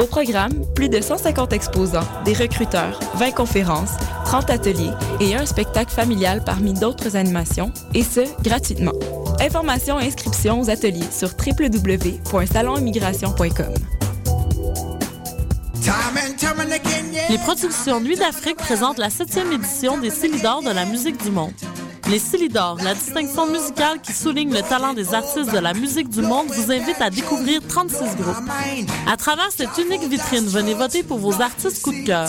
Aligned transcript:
Au 0.00 0.06
programme, 0.06 0.52
plus 0.74 0.90
de 0.90 1.00
150 1.00 1.52
exposants, 1.52 2.06
des 2.24 2.34
recruteurs, 2.34 2.98
20 3.14 3.30
conférences, 3.30 3.92
30 4.26 4.50
ateliers 4.50 4.90
et 5.20 5.34
un 5.34 5.46
spectacle 5.46 5.90
familial 5.90 6.44
parmi 6.44 6.74
d'autres 6.74 7.16
animations, 7.16 7.72
et 7.94 8.02
ce, 8.02 8.20
gratuitement. 8.42 8.92
Informations 9.40 9.98
et 9.98 10.04
inscriptions 10.06 10.60
aux 10.60 10.68
ateliers 10.68 11.10
sur 11.10 11.30
www.salonimmigration.com. 11.30 13.72
Les 17.30 17.38
productions 17.38 18.00
Nuit 18.00 18.16
d'Afrique 18.16 18.56
présentent 18.56 18.98
la 18.98 19.08
septième 19.08 19.52
édition 19.52 19.98
des 19.98 20.10
Célidors 20.10 20.62
de 20.62 20.70
la 20.70 20.84
musique 20.84 21.22
du 21.22 21.30
monde. 21.30 21.52
Les 22.08 22.20
Célidors, 22.20 22.78
la 22.84 22.94
distinction 22.94 23.46
musicale 23.48 24.00
qui 24.00 24.12
souligne 24.12 24.52
le 24.52 24.62
talent 24.62 24.94
des 24.94 25.12
artistes 25.12 25.52
de 25.52 25.58
la 25.58 25.74
musique 25.74 26.08
du 26.08 26.22
monde, 26.22 26.46
vous 26.46 26.70
invite 26.70 27.00
à 27.00 27.10
découvrir 27.10 27.60
36 27.66 27.96
groupes. 28.16 28.36
À 29.10 29.16
travers 29.16 29.50
cette 29.50 29.76
unique 29.78 30.08
vitrine, 30.08 30.46
venez 30.46 30.74
voter 30.74 31.02
pour 31.02 31.18
vos 31.18 31.40
artistes 31.42 31.82
coup 31.82 31.92
de 31.92 32.06
cœur. 32.06 32.28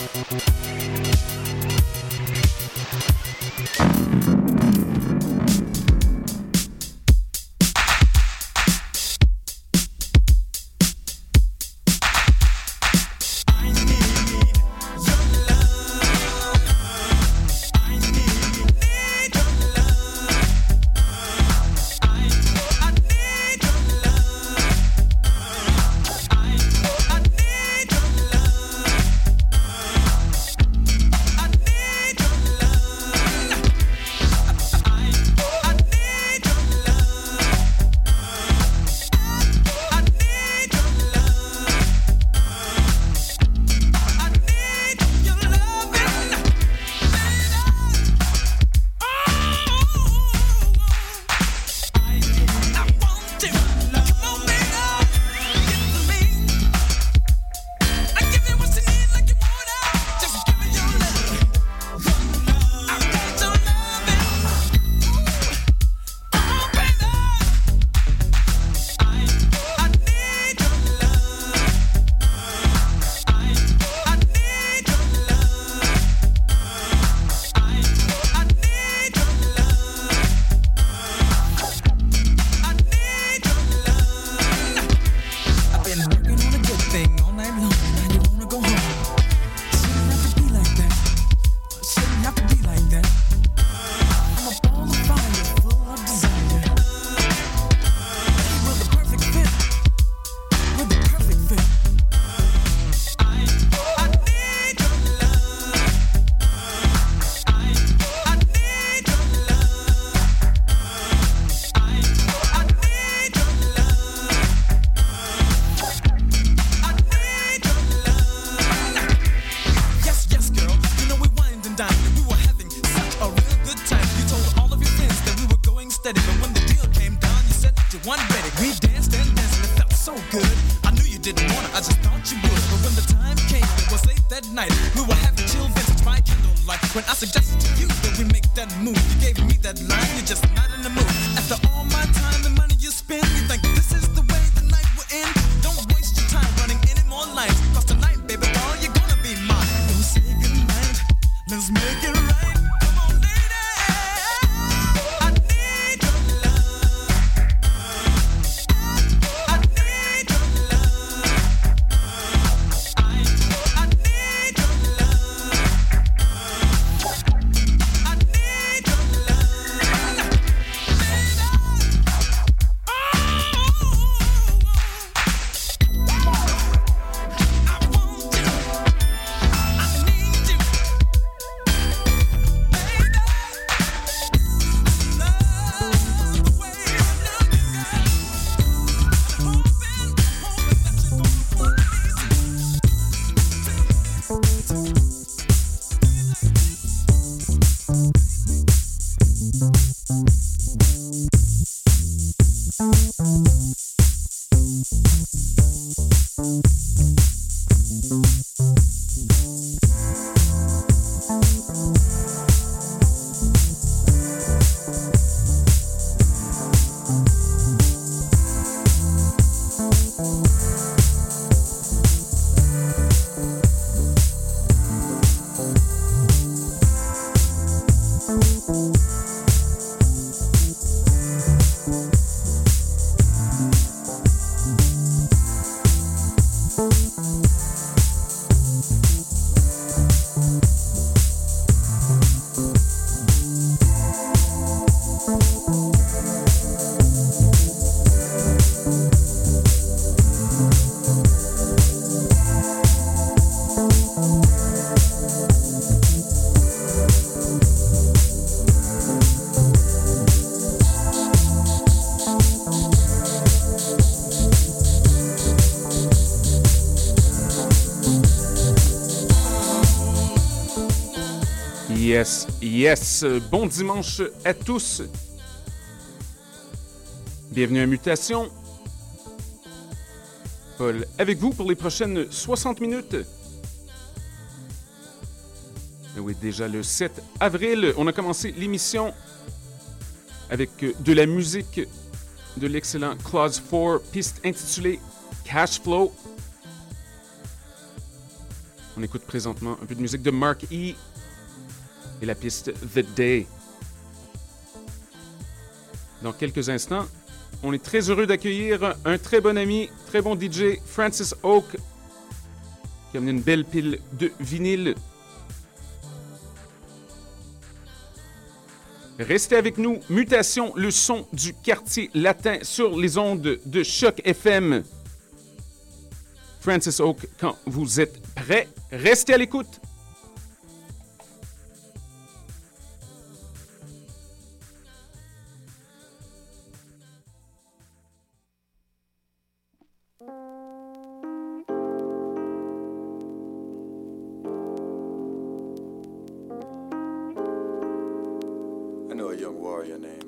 Yes, 272.11 272.45
yes. 272.61 273.23
Bon 273.49 273.67
dimanche 273.67 274.21
à 274.43 274.53
tous. 274.53 275.01
Bienvenue 277.51 277.79
à 277.79 277.85
Mutation. 277.85 278.51
Paul, 280.77 281.07
avec 281.17 281.37
vous 281.37 281.51
pour 281.51 281.69
les 281.69 281.75
prochaines 281.77 282.29
60 282.29 282.81
minutes. 282.81 283.15
Eh 286.17 286.19
Oui, 286.19 286.35
déjà 286.41 286.67
le 286.67 286.83
7 286.83 287.23
avril, 287.39 287.93
on 287.95 288.05
a 288.07 288.11
commencé 288.11 288.51
l'émission 288.51 289.13
avec 290.49 290.83
euh, 290.83 290.91
de 290.99 291.13
la 291.13 291.25
musique 291.25 291.79
de 292.57 292.67
l'excellent 292.67 293.15
Clause 293.23 293.61
4, 293.71 294.01
piste 294.11 294.41
intitulée 294.43 294.99
Cash 295.45 295.79
Flow. 295.79 296.11
On 298.97 299.01
écoute 299.01 299.21
présentement 299.21 299.77
un 299.81 299.85
peu 299.85 299.95
de 299.95 300.01
musique 300.01 300.23
de 300.23 300.31
Mark 300.31 300.65
E. 300.73 300.93
et 302.21 302.25
la 302.25 302.35
piste 302.35 302.71
The 302.93 303.05
Day. 303.15 303.47
Dans 306.21 306.33
quelques 306.33 306.69
instants, 306.69 307.05
on 307.63 307.73
est 307.73 307.83
très 307.83 308.09
heureux 308.09 308.27
d'accueillir 308.27 308.95
un 309.05 309.17
très 309.17 309.41
bon 309.41 309.57
ami, 309.57 309.89
très 310.07 310.21
bon 310.21 310.39
DJ, 310.39 310.79
Francis 310.85 311.35
Oak, 311.43 311.65
qui 313.09 313.17
a 313.17 313.19
amené 313.19 313.31
une 313.31 313.41
belle 313.41 313.65
pile 313.65 313.99
de 314.13 314.31
vinyle. 314.39 314.95
Restez 319.19 319.55
avec 319.55 319.77
nous, 319.77 319.99
Mutation, 320.09 320.73
le 320.75 320.89
son 320.89 321.27
du 321.33 321.53
quartier 321.53 322.09
latin 322.13 322.59
sur 322.63 322.97
les 322.97 323.17
ondes 323.17 323.59
de 323.65 323.83
Choc 323.83 324.21
FM. 324.25 324.83
Francis 326.59 326.99
Oak, 326.99 327.27
quand 327.39 327.57
vous 327.65 327.99
êtes 327.99 328.21
prêts, 328.35 328.67
restez 328.91 329.33
à 329.33 329.37
l'écoute. 329.37 329.79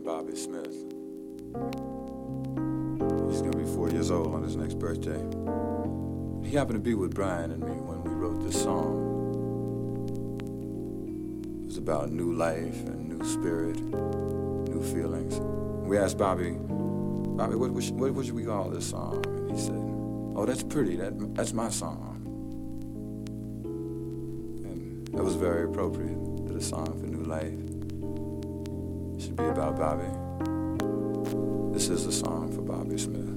Bobby 0.04 0.36
Smith. 0.36 0.74
He's 3.30 3.42
gonna 3.42 3.58
be 3.58 3.64
four 3.74 3.90
years 3.90 4.12
old 4.12 4.36
on 4.36 4.44
his 4.44 4.58
next 4.58 4.78
birthday. 4.78 5.22
He 6.46 6.54
happened 6.54 6.76
to 6.76 6.82
be 6.84 6.94
with 6.94 7.16
Brian 7.16 7.52
and 7.52 7.64
me 7.64 7.72
when 7.72 8.04
we 8.04 8.12
wrote 8.12 8.44
this 8.44 8.62
song. 8.62 9.00
It 11.64 11.68
was 11.68 11.78
about 11.78 12.12
new 12.12 12.34
life 12.34 12.86
and 12.86 13.18
new 13.18 13.26
spirit, 13.26 13.80
new 13.80 14.84
feelings. 14.84 15.40
We 15.88 15.98
asked 15.98 16.18
Bobby, 16.18 16.52
Bobby, 16.52 17.56
what, 17.56 17.72
what, 17.72 17.84
what, 17.92 18.14
what 18.14 18.26
should 18.26 18.36
we 18.36 18.44
call 18.44 18.70
this 18.72 18.90
song? 18.90 19.26
And 19.26 19.52
he 19.52 19.58
said, 19.58 19.80
Oh, 20.36 20.46
that's 20.46 20.64
pretty. 20.64 20.98
That, 20.98 21.14
that's 21.34 21.54
my 21.54 21.70
song. 21.70 22.20
And 24.66 25.08
that 25.08 25.24
was 25.24 25.36
very 25.36 25.64
appropriate 25.64 26.48
to 26.48 26.54
the 26.54 26.62
song 26.62 27.00
for 27.00 27.08
new 27.08 27.24
life 27.24 27.63
should 29.24 29.38
be 29.38 29.46
about 29.46 29.78
Bobby. 29.78 30.04
This 31.74 31.88
is 31.88 32.06
a 32.06 32.12
song 32.12 32.52
for 32.52 32.62
Bobby 32.62 32.98
Smith. 32.98 33.30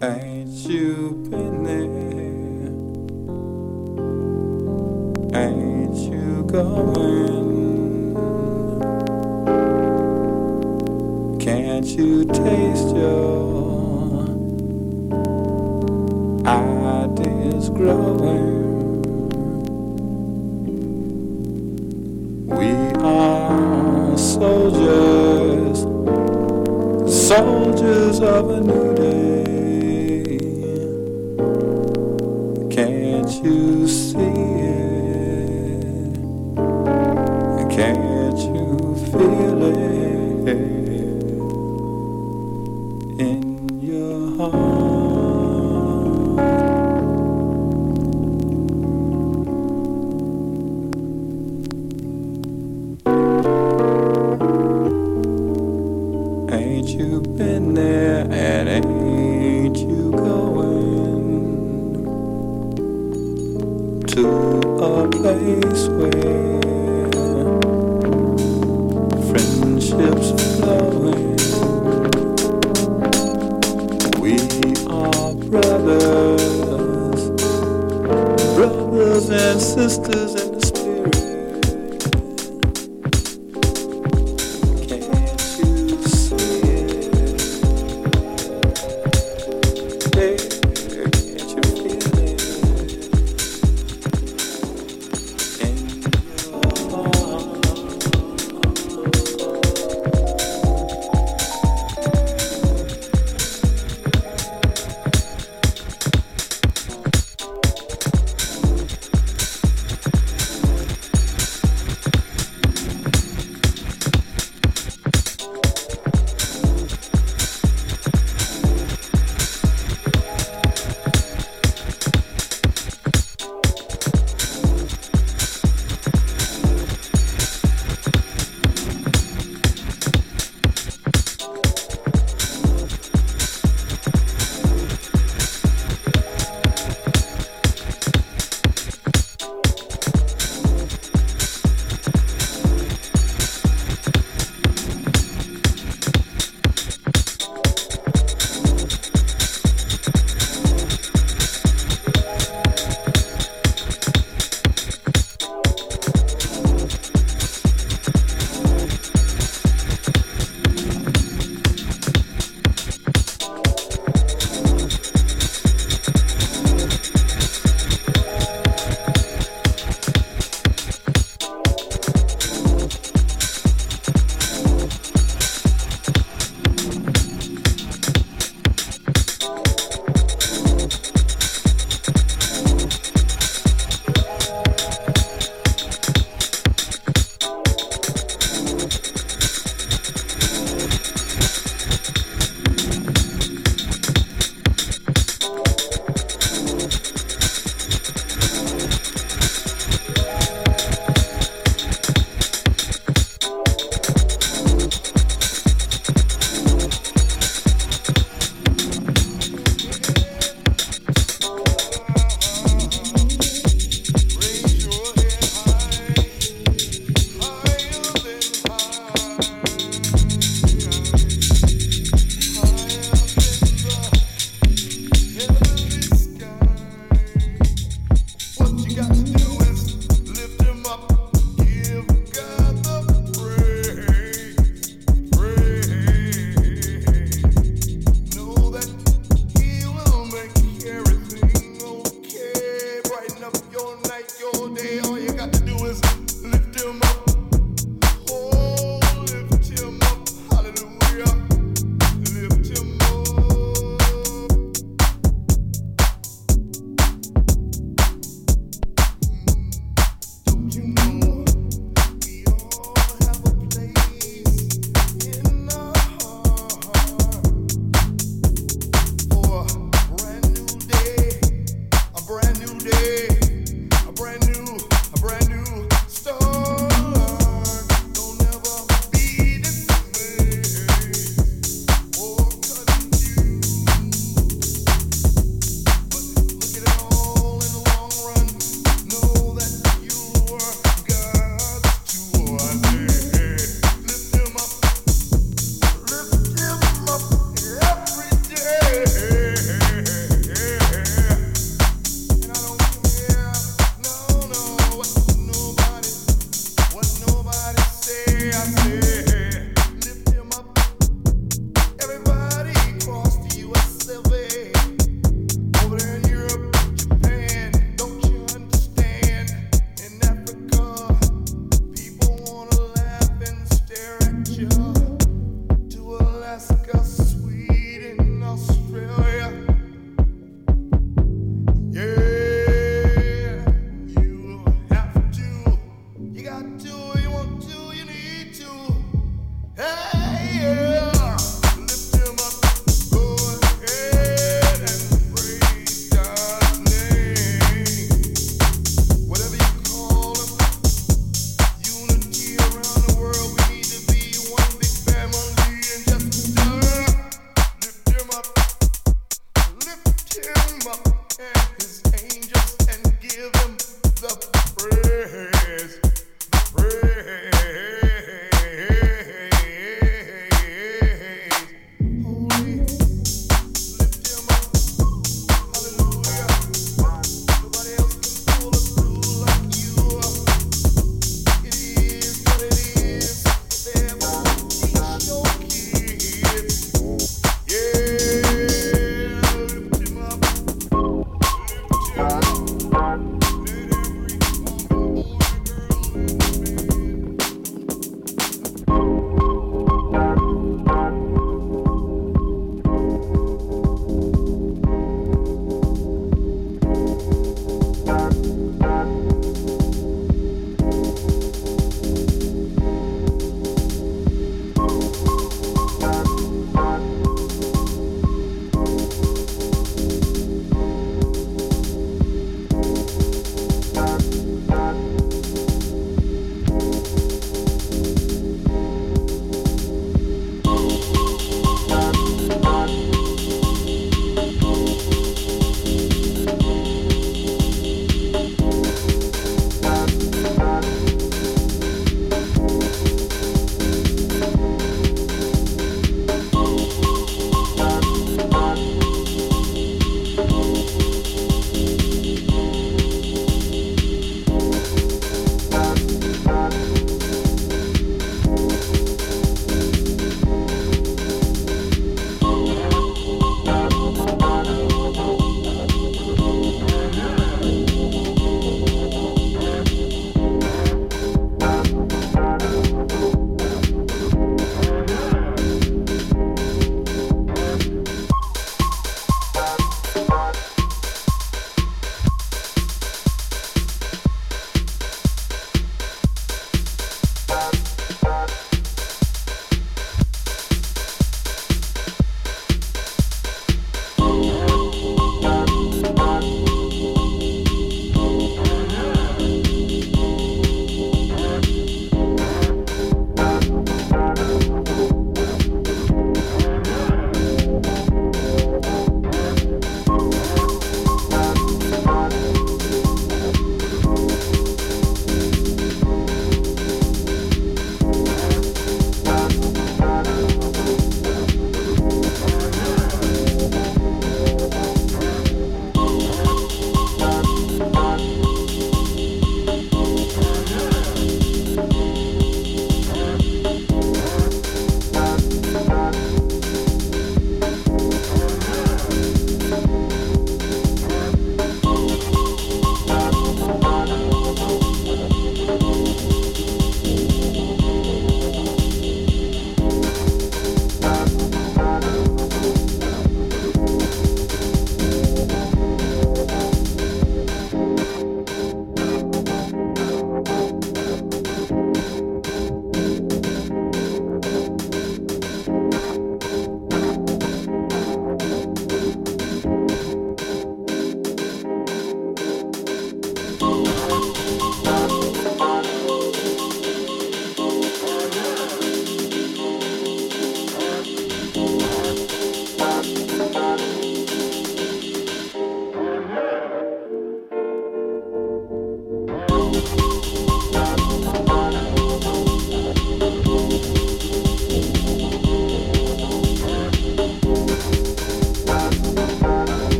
Ain't 0.00 0.48
you 0.48 1.24
been 1.30 1.62
there? 1.62 2.11
Soldiers 27.36 28.20
of 28.20 28.50
a 28.50 28.60
new 28.60 28.91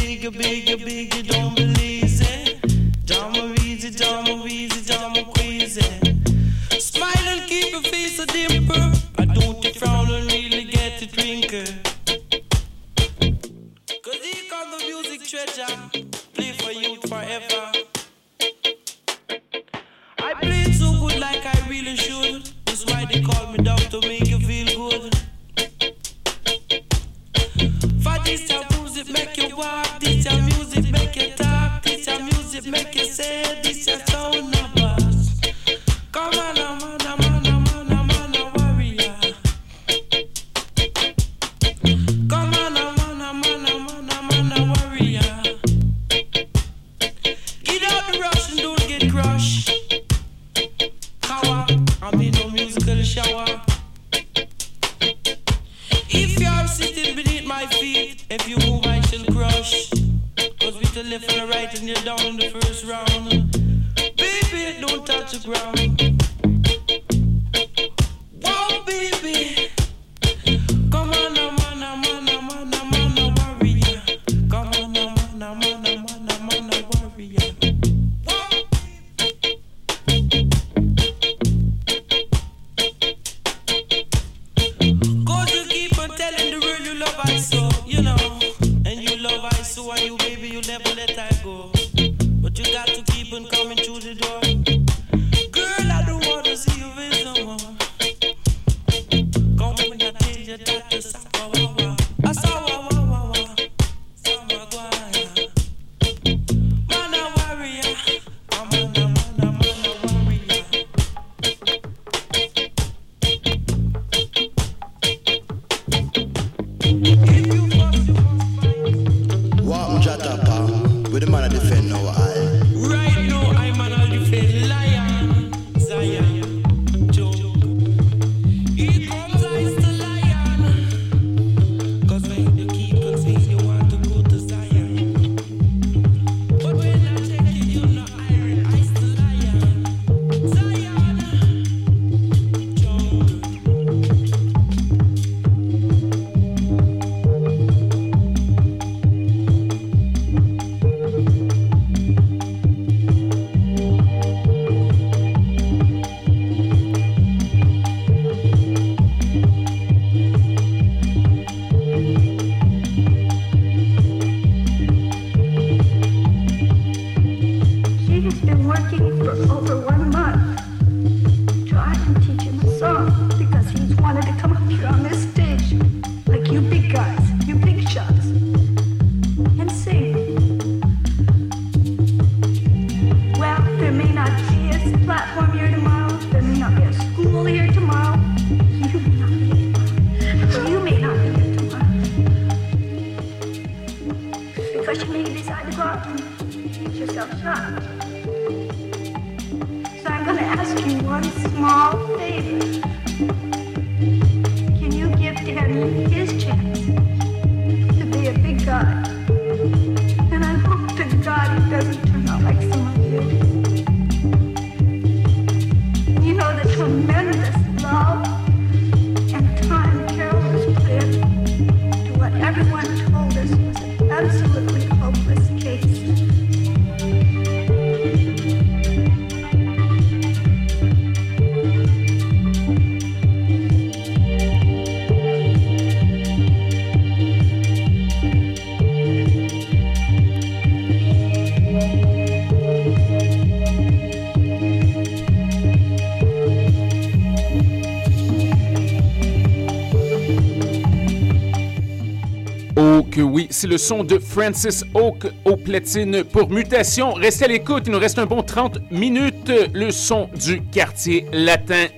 bigger, 0.00 0.30
bigger, 0.30 0.76
bigger, 0.76 1.22
don't 1.22 1.54
believe 1.54 2.20
it. 2.20 3.06
Dama 3.06 3.54
Weezy, 3.54 3.96
believe 4.24 4.72
it. 4.72 4.79
Mm-hmm. 117.00 117.29
C'est 253.60 253.66
le 253.66 253.76
son 253.76 254.04
de 254.04 254.18
Francis 254.18 254.86
Oak 254.94 255.26
au 255.44 255.54
platine 255.54 256.24
pour 256.24 256.48
Mutation. 256.48 257.12
Restez 257.12 257.44
à 257.44 257.48
l'écoute, 257.48 257.82
il 257.84 257.92
nous 257.92 257.98
reste 257.98 258.18
un 258.18 258.24
bon 258.24 258.42
30 258.42 258.90
minutes. 258.90 259.52
Le 259.74 259.90
son 259.90 260.30
du 260.34 260.62
quartier 260.62 261.26
latin 261.30 261.88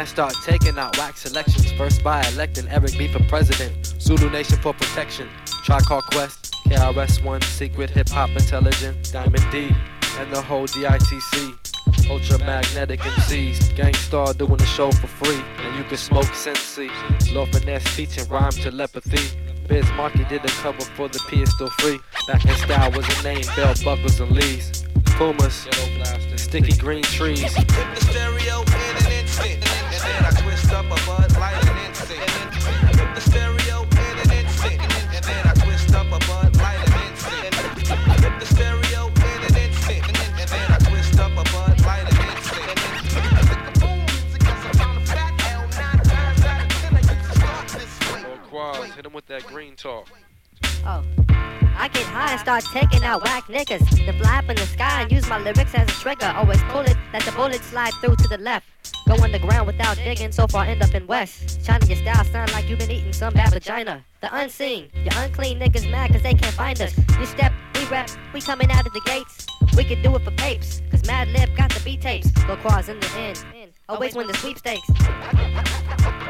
and 0.00 0.08
start 0.08 0.34
taking 0.42 0.78
out 0.78 0.96
wax 0.96 1.20
selections. 1.20 1.70
First 1.72 2.02
by 2.02 2.26
electing 2.28 2.66
Eric 2.68 2.96
B 2.96 3.06
for 3.06 3.22
president. 3.24 3.84
Zulu 4.00 4.30
Nation 4.30 4.56
for 4.56 4.72
protection. 4.72 5.28
Tricar 5.44 6.00
Quest, 6.10 6.54
KRS-One, 6.68 7.42
Secret 7.42 7.90
Hip 7.90 8.08
Hop 8.08 8.30
Intelligent, 8.30 9.12
Diamond 9.12 9.44
D, 9.52 9.70
and 10.18 10.32
the 10.32 10.40
whole 10.40 10.66
DITC. 10.66 11.54
Ultramagnetic 12.08 12.98
MCs, 12.98 13.58
Gangstar 13.76 14.36
doing 14.38 14.56
the 14.56 14.64
show 14.64 14.90
for 14.90 15.06
free, 15.06 15.42
and 15.58 15.76
you 15.76 15.84
can 15.84 15.98
smoke 15.98 16.32
Sensi. 16.34 16.90
Law 17.32 17.44
Finesse 17.46 17.94
teaching 17.94 18.26
rhyme 18.28 18.52
telepathy. 18.52 19.38
Biz 19.68 19.84
Markie 19.92 20.24
did 20.24 20.42
a 20.42 20.48
cover 20.48 20.80
for 20.96 21.08
the 21.08 21.20
P 21.28 21.42
is 21.42 21.52
still 21.52 21.70
free. 21.78 22.00
Back 22.26 22.44
in 22.46 22.54
style 22.56 22.90
was 22.92 23.06
a 23.18 23.22
name, 23.22 23.44
bell 23.54 23.74
buckles 23.84 24.18
and 24.18 24.32
Lees. 24.32 24.82
Pumas, 25.18 25.68
sticky 26.36 26.74
green 26.78 27.02
trees. 27.02 27.54
The 27.54 27.96
stereo 28.00 28.69
then 30.70 30.84
I 30.84 30.88
up 30.88 30.98
a 30.98 31.06
bud 31.06 31.36
light 31.38 31.68
an 31.68 31.76
instant. 31.86 32.30
Hit 32.96 33.14
the 33.14 33.20
stereo 33.20 33.82
in 33.82 34.18
an 34.18 34.30
instant, 34.38 34.80
and 34.80 35.24
then 35.24 35.46
I 35.46 35.52
twist 35.54 35.94
up 35.94 36.06
a 36.06 36.18
bud 36.26 36.56
light 36.56 36.88
an 36.88 36.92
instant. 37.08 37.54
Hit 38.20 38.40
the 38.40 38.46
stereo 38.46 39.06
in 39.08 39.40
an 39.48 39.56
instant, 39.56 40.06
and 40.06 40.48
then 40.48 40.70
I 40.70 40.78
twist 40.78 41.18
up 41.18 41.32
a 41.32 41.44
bud 41.52 41.80
light 41.84 42.06
an 42.12 42.16
instant. 42.30 42.78
Or 48.52 48.84
hit 48.84 49.06
him 49.06 49.12
with 49.12 49.26
that 49.26 49.46
green 49.46 49.74
talk. 49.76 50.08
Oh. 50.84 51.02
I 51.76 51.88
get 51.88 52.02
high 52.02 52.32
and 52.32 52.40
start 52.40 52.64
taking 52.72 53.04
out 53.04 53.22
whack 53.24 53.44
niggas. 53.44 54.04
Then 54.04 54.18
fly 54.18 54.38
up 54.38 54.48
in 54.50 54.56
the 54.56 54.66
sky 54.66 55.02
and 55.02 55.10
use 55.10 55.26
my 55.28 55.38
lyrics 55.38 55.74
as 55.74 55.88
a 55.88 55.92
trigger. 55.92 56.30
Always 56.36 56.62
pull 56.64 56.82
it, 56.82 56.96
let 57.12 57.22
the 57.22 57.32
bullet 57.32 57.62
slide 57.62 57.94
through 58.02 58.16
to 58.16 58.28
the 58.28 58.36
left. 58.38 58.66
Go 59.10 59.16
underground 59.24 59.66
without 59.66 59.96
digging, 59.96 60.30
so 60.30 60.46
far 60.46 60.64
end 60.64 60.82
up 60.82 60.94
in 60.94 61.04
West. 61.08 61.64
China, 61.64 61.84
your 61.84 61.96
style 61.96 62.24
sound 62.26 62.52
like 62.52 62.68
you've 62.68 62.78
been 62.78 62.92
eating 62.92 63.12
some 63.12 63.34
bad 63.34 63.52
vagina. 63.52 64.04
The 64.20 64.32
unseen, 64.32 64.88
your 64.94 65.12
unclean 65.16 65.58
niggas 65.58 65.90
mad 65.90 66.12
cause 66.12 66.22
they 66.22 66.32
can't 66.32 66.54
find 66.54 66.80
us. 66.80 66.96
You 67.18 67.26
step, 67.26 67.52
we 67.74 67.84
rap, 67.86 68.08
we 68.32 68.40
coming 68.40 68.70
out 68.70 68.86
of 68.86 68.92
the 68.92 69.00
gates. 69.00 69.48
We 69.76 69.82
could 69.82 70.04
do 70.04 70.14
it 70.14 70.22
for 70.22 70.30
papes, 70.30 70.80
cause 70.92 71.04
Mad 71.08 71.26
Lib 71.30 71.56
got 71.56 71.72
the 71.74 71.80
B 71.80 71.96
tapes. 71.96 72.30
Go 72.46 72.54
cross 72.58 72.88
in 72.88 73.00
the 73.00 73.10
end. 73.16 73.44
Always 73.88 74.14
win 74.14 74.28
the 74.28 74.34
sweepstakes. 74.34 74.86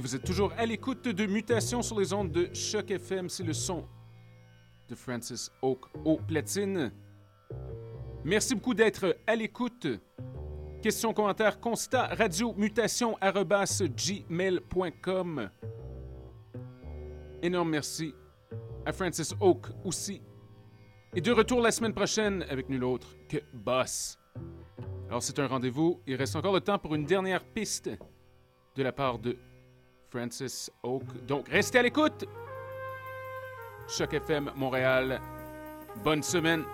vous 0.00 0.16
êtes 0.16 0.24
toujours 0.24 0.52
à 0.56 0.64
l'écoute 0.64 1.08
de 1.08 1.26
Mutation 1.26 1.82
sur 1.82 2.00
les 2.00 2.14
ondes 2.14 2.32
de 2.32 2.48
Choc 2.54 2.90
FM. 2.90 3.28
C'est 3.28 3.42
le 3.42 3.52
son 3.52 3.86
de 4.88 4.94
Francis 4.94 5.52
Oak 5.60 5.84
au 6.04 6.16
platine. 6.16 6.90
Merci 8.24 8.54
beaucoup 8.54 8.72
d'être 8.72 9.16
à 9.26 9.36
l'écoute. 9.36 9.86
Questions, 10.82 11.12
commentaires, 11.12 11.60
constat, 11.60 12.06
radio, 12.14 12.54
mutation, 12.56 13.18
gmail.com. 14.30 15.50
Énorme 17.42 17.70
merci 17.70 18.14
à 18.86 18.92
Francis 18.92 19.34
Oak 19.38 19.66
aussi. 19.84 20.22
Et 21.14 21.20
de 21.20 21.30
retour 21.30 21.60
la 21.60 21.72
semaine 21.72 21.92
prochaine 21.92 22.46
avec 22.48 22.70
nul 22.70 22.84
autre 22.84 23.14
que 23.28 23.36
Boss. 23.52 24.18
Alors 25.08 25.22
c'est 25.22 25.38
un 25.38 25.46
rendez-vous. 25.46 26.00
Il 26.06 26.14
reste 26.14 26.36
encore 26.36 26.54
le 26.54 26.60
temps 26.60 26.78
pour 26.78 26.94
une 26.94 27.04
dernière 27.04 27.44
piste 27.44 27.90
de 28.76 28.82
la 28.82 28.92
part 28.92 29.18
de 29.18 29.36
Francis 30.10 30.70
Oak. 30.82 31.04
Donc 31.26 31.48
restez 31.48 31.78
à 31.78 31.82
l'écoute. 31.82 32.24
Choc 33.88 34.12
FM 34.14 34.50
Montréal. 34.56 35.20
Bonne 36.04 36.22
semaine. 36.22 36.64